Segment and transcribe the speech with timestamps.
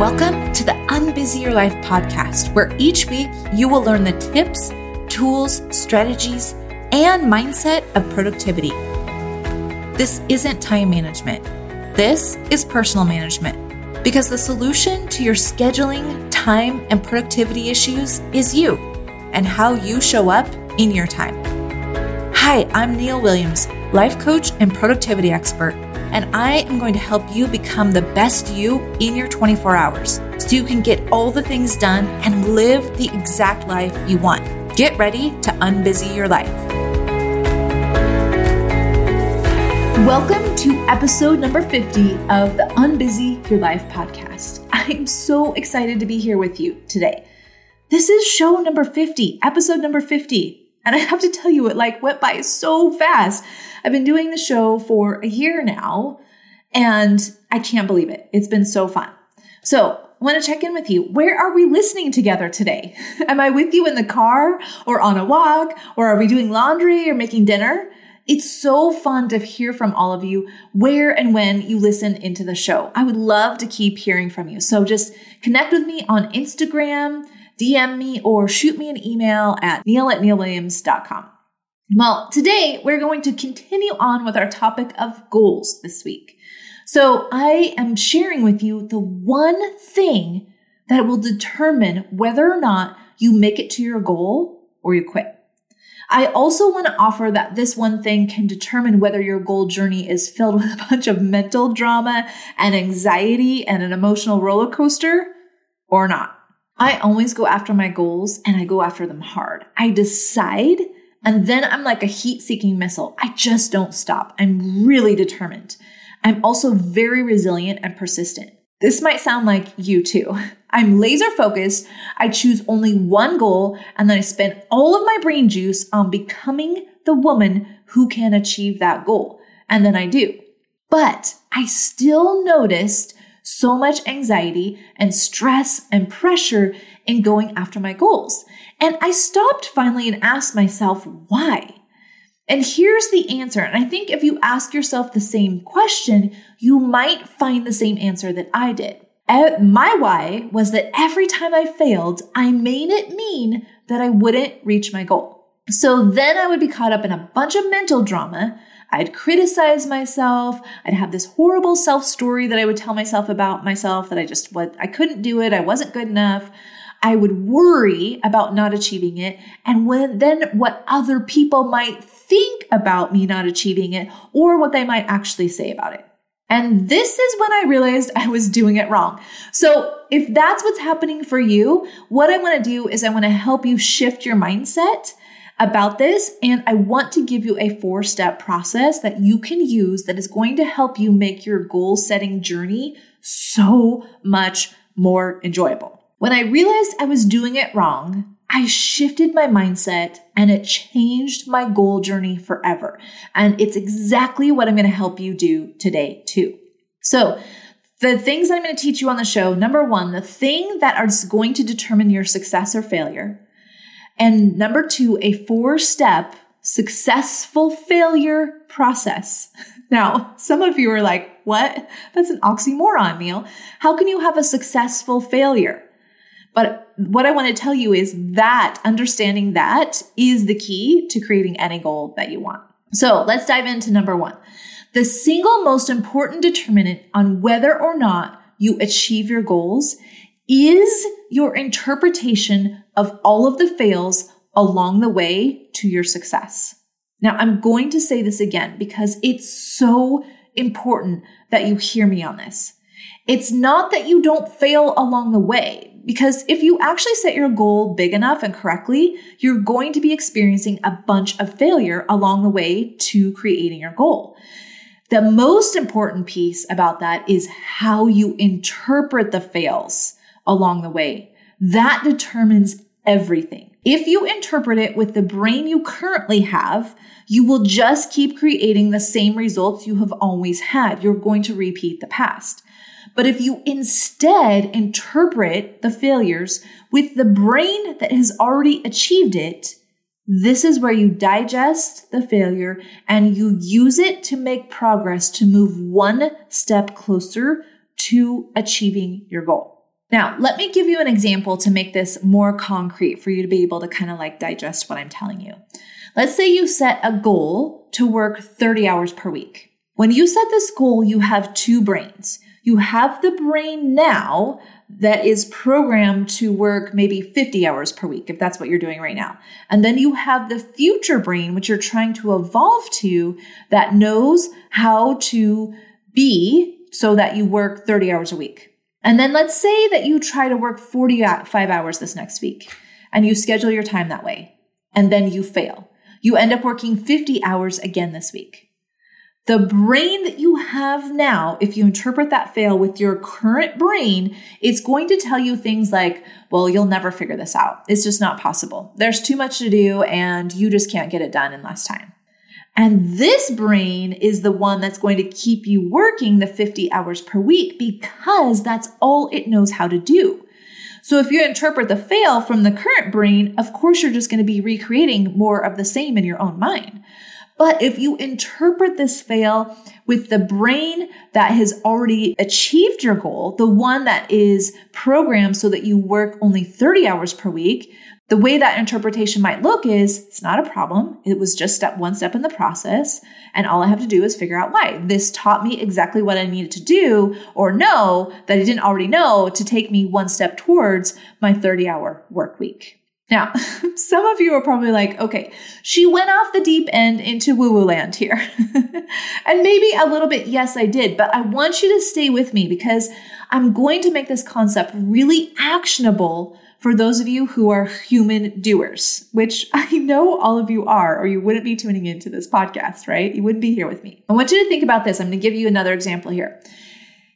[0.00, 4.72] Welcome to the Unbusy Your Life podcast, where each week you will learn the tips,
[5.14, 6.54] tools, strategies,
[6.90, 8.70] and mindset of productivity.
[9.98, 11.44] This isn't time management,
[11.94, 18.54] this is personal management because the solution to your scheduling, time, and productivity issues is
[18.54, 18.78] you
[19.34, 20.48] and how you show up
[20.78, 21.34] in your time.
[22.32, 25.74] Hi, I'm Neil Williams, life coach and productivity expert
[26.12, 30.20] and I am going to help you become the best you in your 24 hours
[30.38, 34.44] so you can get all the things done and live the exact life you want.
[34.76, 36.48] Get ready to unbusy your life.
[40.06, 44.66] Welcome to episode number 50 of the Unbusy Your Life podcast.
[44.72, 47.26] I'm so excited to be here with you today.
[47.90, 50.59] This is show number 50, episode number 50.
[50.84, 53.44] And I have to tell you, it like went by so fast.
[53.84, 56.20] I've been doing the show for a year now
[56.72, 58.28] and I can't believe it.
[58.32, 59.10] It's been so fun.
[59.62, 61.02] So I want to check in with you.
[61.04, 62.94] Where are we listening together today?
[63.28, 66.50] Am I with you in the car or on a walk or are we doing
[66.50, 67.90] laundry or making dinner?
[68.26, 72.44] It's so fun to hear from all of you where and when you listen into
[72.44, 72.92] the show.
[72.94, 74.60] I would love to keep hearing from you.
[74.60, 77.26] So just connect with me on Instagram,
[77.60, 81.28] DM me or shoot me an email at neil at neilwilliams.com.
[81.94, 86.38] Well, today we're going to continue on with our topic of goals this week.
[86.86, 90.52] So I am sharing with you the one thing
[90.88, 95.36] that will determine whether or not you make it to your goal or you quit.
[96.08, 100.08] I also want to offer that this one thing can determine whether your goal journey
[100.08, 105.28] is filled with a bunch of mental drama and anxiety and an emotional roller coaster
[105.86, 106.39] or not.
[106.80, 109.66] I always go after my goals and I go after them hard.
[109.76, 110.78] I decide
[111.22, 113.14] and then I'm like a heat seeking missile.
[113.18, 114.34] I just don't stop.
[114.38, 115.76] I'm really determined.
[116.24, 118.52] I'm also very resilient and persistent.
[118.80, 120.34] This might sound like you too.
[120.70, 121.86] I'm laser focused.
[122.16, 126.10] I choose only one goal and then I spend all of my brain juice on
[126.10, 129.38] becoming the woman who can achieve that goal.
[129.68, 130.40] And then I do.
[130.88, 133.14] But I still noticed
[133.50, 136.74] so much anxiety and stress and pressure
[137.06, 138.44] in going after my goals.
[138.78, 141.74] And I stopped finally and asked myself, why?
[142.48, 143.60] And here's the answer.
[143.60, 147.98] And I think if you ask yourself the same question, you might find the same
[147.98, 149.04] answer that I did.
[149.28, 154.10] Eh, my why was that every time I failed, I made it mean that I
[154.10, 155.46] wouldn't reach my goal.
[155.68, 158.60] So then I would be caught up in a bunch of mental drama
[158.92, 160.60] I'd criticize myself.
[160.84, 164.26] I'd have this horrible self story that I would tell myself about myself that I
[164.26, 165.52] just what I couldn't do it.
[165.52, 166.50] I wasn't good enough.
[167.02, 169.38] I would worry about not achieving it.
[169.64, 174.72] And when then what other people might think about me not achieving it or what
[174.72, 176.04] they might actually say about it.
[176.50, 179.20] And this is when I realized I was doing it wrong.
[179.52, 183.24] So if that's what's happening for you, what I want to do is I want
[183.24, 185.14] to help you shift your mindset
[185.60, 186.32] about this.
[186.42, 190.18] And I want to give you a four step process that you can use that
[190.18, 196.02] is going to help you make your goal setting journey so much more enjoyable.
[196.18, 201.46] When I realized I was doing it wrong, I shifted my mindset and it changed
[201.46, 202.98] my goal journey forever.
[203.34, 206.58] And it's exactly what I'm going to help you do today too.
[207.00, 207.40] So
[208.00, 210.78] the things that I'm going to teach you on the show, number one, the thing
[210.80, 213.46] that is going to determine your success or failure.
[214.20, 219.48] And number two, a four step successful failure process.
[219.92, 221.90] Now, some of you are like, what?
[222.14, 223.44] That's an oxymoron, Neil.
[223.80, 225.82] How can you have a successful failure?
[226.54, 231.20] But what I want to tell you is that understanding that is the key to
[231.20, 232.62] creating any goal that you want.
[232.92, 234.36] So let's dive into number one.
[234.92, 239.96] The single most important determinant on whether or not you achieve your goals
[240.50, 246.74] is your interpretation of all of the fails along the way to your success.
[247.22, 250.24] Now, I'm going to say this again because it's so
[250.56, 252.74] important that you hear me on this.
[253.28, 257.48] It's not that you don't fail along the way, because if you actually set your
[257.48, 262.42] goal big enough and correctly, you're going to be experiencing a bunch of failure along
[262.42, 264.36] the way to creating your goal.
[265.10, 270.16] The most important piece about that is how you interpret the fails
[270.50, 271.32] along the way.
[271.60, 273.76] That determines everything.
[273.84, 276.94] If you interpret it with the brain you currently have,
[277.26, 281.02] you will just keep creating the same results you have always had.
[281.02, 282.62] You're going to repeat the past.
[283.14, 286.62] But if you instead interpret the failures
[286.92, 289.76] with the brain that has already achieved it,
[290.26, 295.46] this is where you digest the failure and you use it to make progress to
[295.46, 297.64] move one step closer
[297.96, 299.79] to achieving your goal.
[300.12, 303.48] Now, let me give you an example to make this more concrete for you to
[303.48, 305.54] be able to kind of like digest what I'm telling you.
[306.16, 309.70] Let's say you set a goal to work 30 hours per week.
[309.94, 312.40] When you set this goal, you have two brains.
[312.62, 318.28] You have the brain now that is programmed to work maybe 50 hours per week,
[318.28, 319.38] if that's what you're doing right now.
[319.70, 323.38] And then you have the future brain, which you're trying to evolve to,
[323.70, 325.74] that knows how to
[326.12, 328.69] be so that you work 30 hours a week.
[329.02, 332.74] And then let's say that you try to work 45 hours this next week
[333.12, 334.54] and you schedule your time that way,
[334.94, 335.90] and then you fail.
[336.20, 338.68] You end up working 50 hours again this week.
[339.46, 344.36] The brain that you have now, if you interpret that fail with your current brain,
[344.60, 347.82] it's going to tell you things like, well, you'll never figure this out.
[347.88, 348.92] It's just not possible.
[348.96, 352.12] There's too much to do and you just can't get it done in less time.
[352.80, 357.20] And this brain is the one that's going to keep you working the 50 hours
[357.20, 360.48] per week because that's all it knows how to do.
[361.02, 364.38] So if you interpret the fail from the current brain, of course you're just going
[364.38, 367.02] to be recreating more of the same in your own mind.
[367.58, 373.56] But if you interpret this fail with the brain that has already achieved your goal,
[373.56, 377.94] the one that is programmed so that you work only 30 hours per week,
[378.30, 381.18] the way that interpretation might look is it's not a problem.
[381.24, 383.20] It was just step one step in the process.
[383.54, 385.02] And all I have to do is figure out why.
[385.04, 389.08] This taught me exactly what I needed to do or know that I didn't already
[389.08, 393.00] know to take me one step towards my 30 hour work week.
[393.32, 393.52] Now,
[393.96, 397.72] some of you are probably like, okay, she went off the deep end into woo
[397.72, 398.40] woo land here.
[399.44, 402.54] and maybe a little bit, yes, I did, but I want you to stay with
[402.54, 403.08] me because
[403.50, 408.60] I'm going to make this concept really actionable for those of you who are human
[408.60, 412.48] doers, which I know all of you are, or you wouldn't be tuning into this
[412.48, 413.34] podcast, right?
[413.34, 414.24] You wouldn't be here with me.
[414.28, 415.20] I want you to think about this.
[415.20, 416.60] I'm going to give you another example here.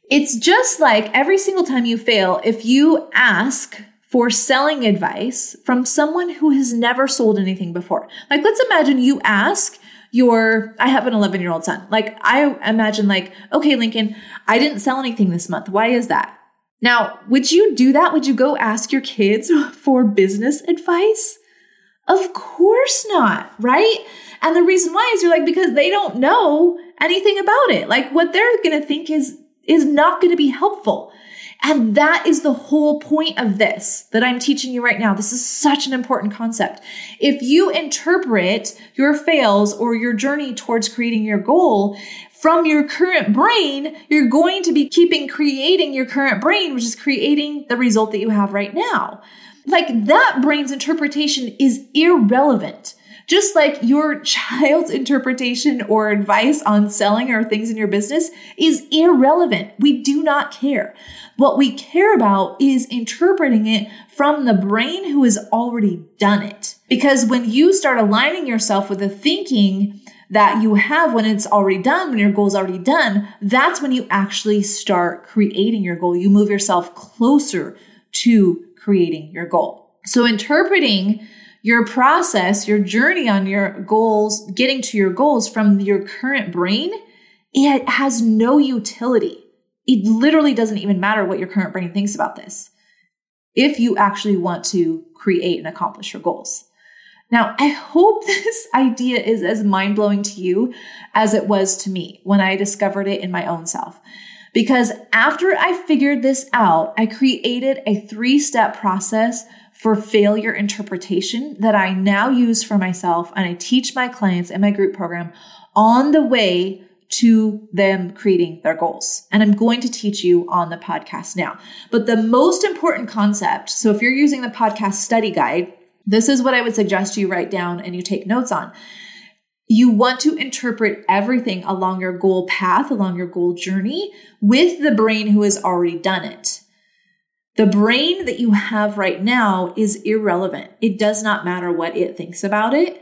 [0.09, 5.83] It's just like every single time you fail, if you ask for selling advice from
[5.83, 8.07] someone who has never sold anything before.
[8.29, 9.79] Like, let's imagine you ask
[10.11, 11.85] your, I have an 11 year old son.
[11.89, 14.15] Like, I imagine, like, okay, Lincoln,
[14.47, 15.67] I didn't sell anything this month.
[15.69, 16.34] Why is that?
[16.81, 18.13] Now, would you do that?
[18.13, 21.37] Would you go ask your kids for business advice?
[22.07, 23.97] Of course not, right?
[24.41, 27.89] And the reason why is you're like, because they don't know anything about it.
[27.89, 31.11] Like, what they're going to think is, is not going to be helpful.
[31.63, 35.15] And that is the whole point of this that I'm teaching you right now.
[35.15, 36.81] This is such an important concept.
[37.19, 41.97] If you interpret your fails or your journey towards creating your goal
[42.45, 46.95] from your current brain, you're going to be keeping creating your current brain, which is
[46.95, 49.19] creating the result that you have right now.
[49.65, 52.93] Like that brain's interpretation is irrelevant.
[53.25, 58.85] Just like your child's interpretation or advice on selling or things in your business is
[58.91, 59.71] irrelevant.
[59.79, 60.93] We do not care.
[61.37, 66.75] What we care about is interpreting it from the brain who has already done it.
[66.89, 69.99] Because when you start aligning yourself with the thinking
[70.29, 73.91] that you have when it's already done, when your goal is already done, that's when
[73.91, 76.15] you actually start creating your goal.
[76.15, 77.77] You move yourself closer
[78.13, 79.99] to creating your goal.
[80.05, 81.27] So interpreting
[81.61, 86.91] your process, your journey on your goals, getting to your goals from your current brain,
[87.53, 89.43] it has no utility.
[89.87, 92.69] It literally doesn't even matter what your current brain thinks about this
[93.55, 96.65] if you actually want to create and accomplish your goals.
[97.31, 100.73] Now, I hope this idea is as mind blowing to you
[101.13, 103.99] as it was to me when I discovered it in my own self.
[104.53, 111.57] Because after I figured this out, I created a three step process for failure interpretation
[111.59, 115.33] that I now use for myself and I teach my clients in my group program
[115.75, 119.27] on the way to them creating their goals.
[119.31, 121.57] And I'm going to teach you on the podcast now.
[121.91, 125.73] But the most important concept, so if you're using the podcast study guide,
[126.05, 128.71] this is what I would suggest you write down and you take notes on.
[129.67, 134.91] You want to interpret everything along your goal path, along your goal journey with the
[134.91, 136.61] brain who has already done it.
[137.55, 140.71] The brain that you have right now is irrelevant.
[140.81, 143.01] It does not matter what it thinks about it.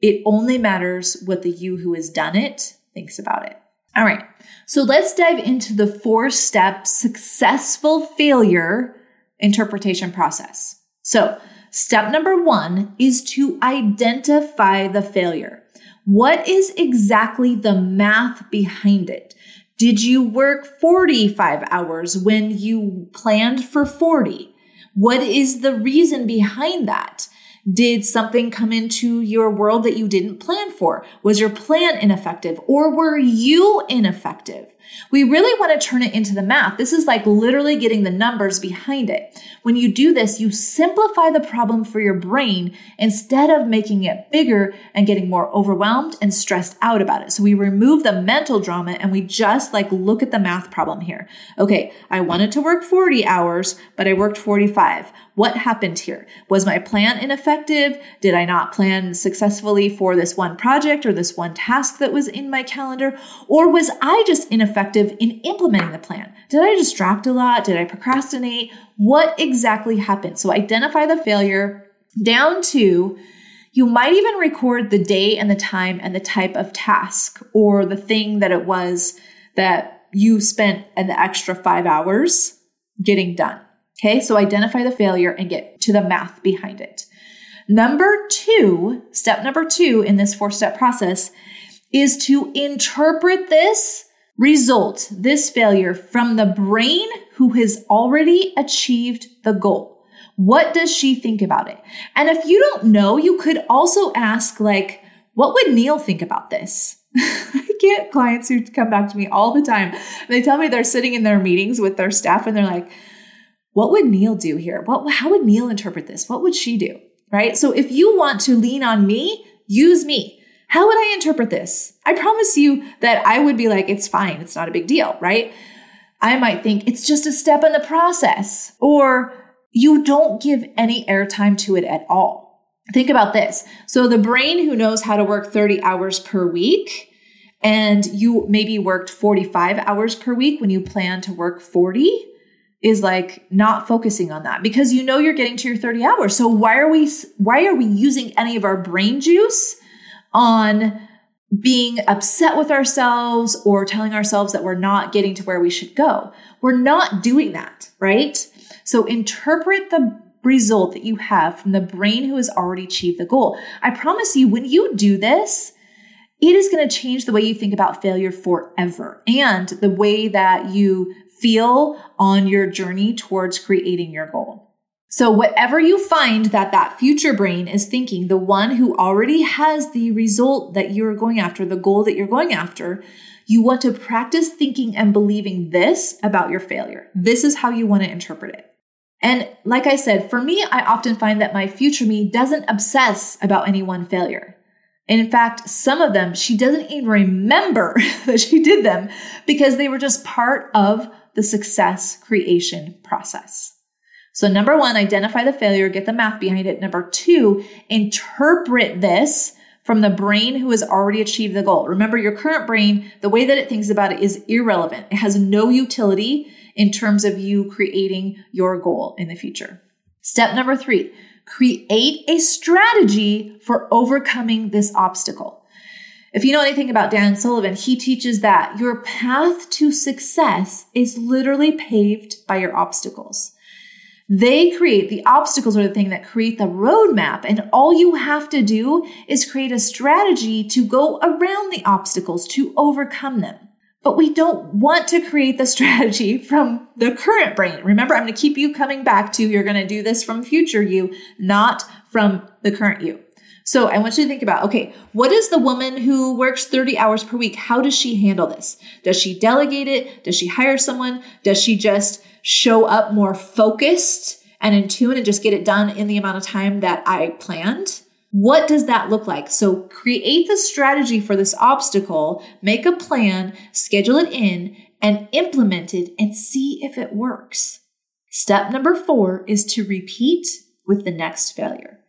[0.00, 3.58] It only matters what the you who has done it thinks about it.
[3.96, 4.24] All right.
[4.66, 8.96] So let's dive into the four step successful failure
[9.38, 10.80] interpretation process.
[11.02, 15.62] So step number one is to identify the failure.
[16.04, 19.34] What is exactly the math behind it?
[19.78, 24.54] Did you work 45 hours when you planned for 40?
[24.94, 27.28] What is the reason behind that?
[27.70, 31.04] Did something come into your world that you didn't plan for?
[31.22, 34.66] Was your plan ineffective or were you ineffective?
[35.10, 36.78] We really want to turn it into the math.
[36.78, 39.40] This is like literally getting the numbers behind it.
[39.62, 44.30] When you do this, you simplify the problem for your brain instead of making it
[44.32, 47.32] bigger and getting more overwhelmed and stressed out about it.
[47.32, 51.00] So we remove the mental drama and we just like look at the math problem
[51.00, 51.28] here.
[51.58, 55.12] Okay, I wanted to work 40 hours, but I worked 45.
[55.34, 56.26] What happened here?
[56.48, 57.49] Was my plan ineffective?
[57.66, 62.28] Did I not plan successfully for this one project or this one task that was
[62.28, 63.18] in my calendar?
[63.48, 66.32] Or was I just ineffective in implementing the plan?
[66.48, 67.64] Did I distract a lot?
[67.64, 68.70] Did I procrastinate?
[68.96, 70.38] What exactly happened?
[70.38, 71.86] So identify the failure
[72.22, 73.18] down to
[73.72, 77.86] you might even record the day and the time and the type of task or
[77.86, 79.18] the thing that it was
[79.56, 82.58] that you spent an extra five hours
[83.02, 83.60] getting done.
[84.02, 87.06] Okay, so identify the failure and get to the math behind it.
[87.70, 91.30] Number two, step number two in this four step process
[91.92, 99.52] is to interpret this result, this failure from the brain who has already achieved the
[99.52, 100.04] goal.
[100.34, 101.78] What does she think about it?
[102.16, 106.50] And if you don't know, you could also ask like, what would Neil think about
[106.50, 106.96] this?
[107.16, 109.94] I get clients who come back to me all the time.
[110.28, 112.90] They tell me they're sitting in their meetings with their staff and they're like,
[113.74, 114.82] what would Neil do here?
[114.86, 116.28] What, how would Neil interpret this?
[116.28, 116.98] What would she do?
[117.32, 117.56] Right?
[117.56, 120.42] So if you want to lean on me, use me.
[120.68, 121.94] How would I interpret this?
[122.06, 124.40] I promise you that I would be like, it's fine.
[124.40, 125.52] It's not a big deal, right?
[126.20, 129.32] I might think it's just a step in the process or
[129.72, 132.50] you don't give any airtime to it at all.
[132.92, 133.64] Think about this.
[133.86, 137.08] So the brain who knows how to work 30 hours per week
[137.62, 142.10] and you maybe worked 45 hours per week when you plan to work 40
[142.82, 146.36] is like not focusing on that because you know you're getting to your 30 hours.
[146.36, 149.76] So why are we why are we using any of our brain juice
[150.32, 151.00] on
[151.58, 155.94] being upset with ourselves or telling ourselves that we're not getting to where we should
[155.94, 156.32] go?
[156.62, 158.46] We're not doing that, right?
[158.84, 163.26] So interpret the result that you have from the brain who has already achieved the
[163.26, 163.58] goal.
[163.82, 165.72] I promise you when you do this,
[166.40, 170.28] it is going to change the way you think about failure forever and the way
[170.28, 174.70] that you feel on your journey towards creating your goal.
[175.12, 179.90] So whatever you find that that future brain is thinking, the one who already has
[179.90, 183.02] the result that you're going after, the goal that you're going after,
[183.46, 187.08] you want to practice thinking and believing this about your failure.
[187.12, 188.66] This is how you want to interpret it.
[189.20, 193.36] And like I said, for me, I often find that my future me doesn't obsess
[193.42, 194.56] about any one failure.
[195.08, 199.08] In fact, some of them, she doesn't even remember that she did them
[199.44, 201.08] because they were just part of
[201.40, 203.74] the success creation process.
[204.34, 206.82] So number one, identify the failure, get the math behind it.
[206.82, 209.54] Number two, interpret this
[209.84, 211.88] from the brain who has already achieved the goal.
[211.88, 215.06] Remember your current brain, the way that it thinks about it is irrelevant.
[215.10, 219.80] It has no utility in terms of you creating your goal in the future.
[220.20, 221.10] Step number three,
[221.46, 225.59] create a strategy for overcoming this obstacle.
[226.32, 231.18] If you know anything about Dan Sullivan, he teaches that your path to success is
[231.18, 233.52] literally paved by your obstacles.
[234.28, 237.44] They create the obstacles are the thing that create the roadmap.
[237.44, 242.46] And all you have to do is create a strategy to go around the obstacles
[242.48, 243.56] to overcome them.
[244.04, 247.82] But we don't want to create the strategy from the current brain.
[247.82, 250.44] Remember, I'm going to keep you coming back to you're going to do this from
[250.44, 253.18] future you, not from the current you.
[253.64, 256.98] So I want you to think about, okay, what is the woman who works 30
[256.98, 257.56] hours per week?
[257.56, 258.78] How does she handle this?
[259.04, 260.24] Does she delegate it?
[260.24, 261.22] Does she hire someone?
[261.42, 265.90] Does she just show up more focused and in tune and just get it done
[265.90, 268.02] in the amount of time that I planned?
[268.32, 269.50] What does that look like?
[269.50, 275.94] So create the strategy for this obstacle, make a plan, schedule it in and implement
[275.94, 277.80] it and see if it works.
[278.30, 280.46] Step number four is to repeat
[280.86, 281.99] with the next failure.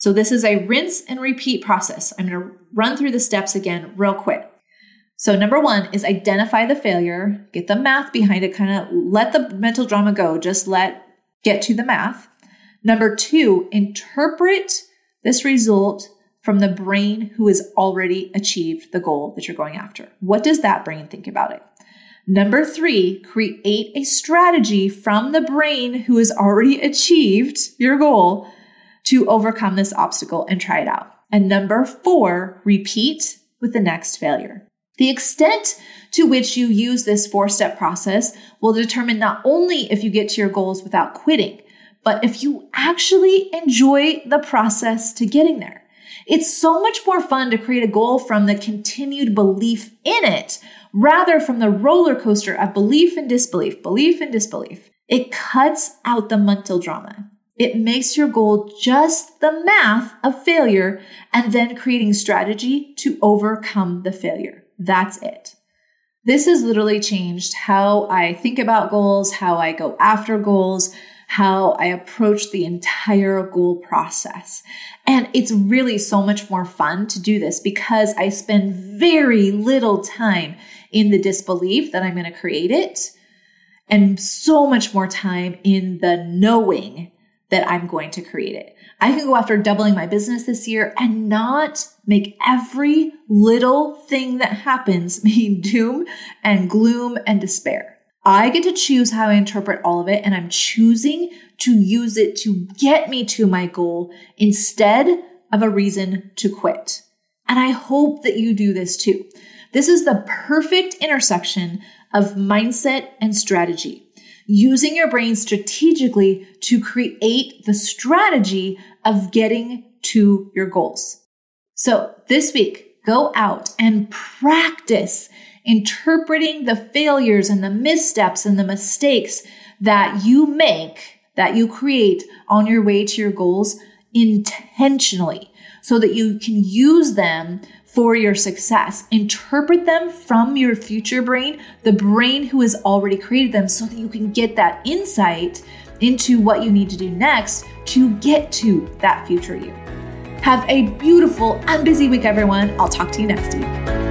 [0.00, 2.14] So this is a rinse and repeat process.
[2.18, 4.50] I'm going to run through the steps again real quick.
[5.16, 9.32] So number one is identify the failure, get the math behind it, kind of let
[9.32, 11.04] the mental drama go, just let
[11.44, 12.28] get to the math.
[12.82, 14.72] Number two, interpret
[15.22, 16.08] this result
[16.40, 20.08] from the brain who has already achieved the goal that you're going after.
[20.20, 21.62] What does that brain think about it?
[22.26, 28.50] Number three, create a strategy from the brain who has already achieved your goal
[29.10, 31.12] to overcome this obstacle and try it out.
[31.30, 34.66] And number four, repeat with the next failure.
[34.98, 35.80] The extent
[36.12, 40.28] to which you use this four step process will determine not only if you get
[40.30, 41.60] to your goals without quitting,
[42.04, 45.84] but if you actually enjoy the process to getting there.
[46.26, 50.58] It's so much more fun to create a goal from the continued belief in it
[50.92, 54.90] rather from the roller coaster of belief and disbelief, belief and disbelief.
[55.08, 57.29] It cuts out the mental drama.
[57.60, 64.02] It makes your goal just the math of failure and then creating strategy to overcome
[64.02, 64.64] the failure.
[64.78, 65.56] That's it.
[66.24, 70.94] This has literally changed how I think about goals, how I go after goals,
[71.26, 74.62] how I approach the entire goal process.
[75.06, 80.02] And it's really so much more fun to do this because I spend very little
[80.02, 80.56] time
[80.92, 83.10] in the disbelief that I'm going to create it
[83.86, 87.12] and so much more time in the knowing
[87.50, 88.76] that I'm going to create it.
[89.00, 94.38] I can go after doubling my business this year and not make every little thing
[94.38, 96.06] that happens mean doom
[96.42, 97.98] and gloom and despair.
[98.24, 102.16] I get to choose how I interpret all of it, and I'm choosing to use
[102.18, 107.02] it to get me to my goal instead of a reason to quit.
[107.48, 109.24] And I hope that you do this too.
[109.72, 111.80] This is the perfect intersection
[112.12, 114.09] of mindset and strategy.
[114.52, 121.20] Using your brain strategically to create the strategy of getting to your goals.
[121.76, 125.28] So this week, go out and practice
[125.64, 129.44] interpreting the failures and the missteps and the mistakes
[129.80, 133.78] that you make, that you create on your way to your goals
[134.12, 137.60] intentionally so that you can use them
[137.92, 139.04] for your success.
[139.10, 143.96] Interpret them from your future brain, the brain who has already created them, so that
[143.96, 145.62] you can get that insight
[146.00, 149.72] into what you need to do next to get to that future you.
[150.42, 152.70] Have a beautiful and busy week, everyone.
[152.80, 154.09] I'll talk to you next week.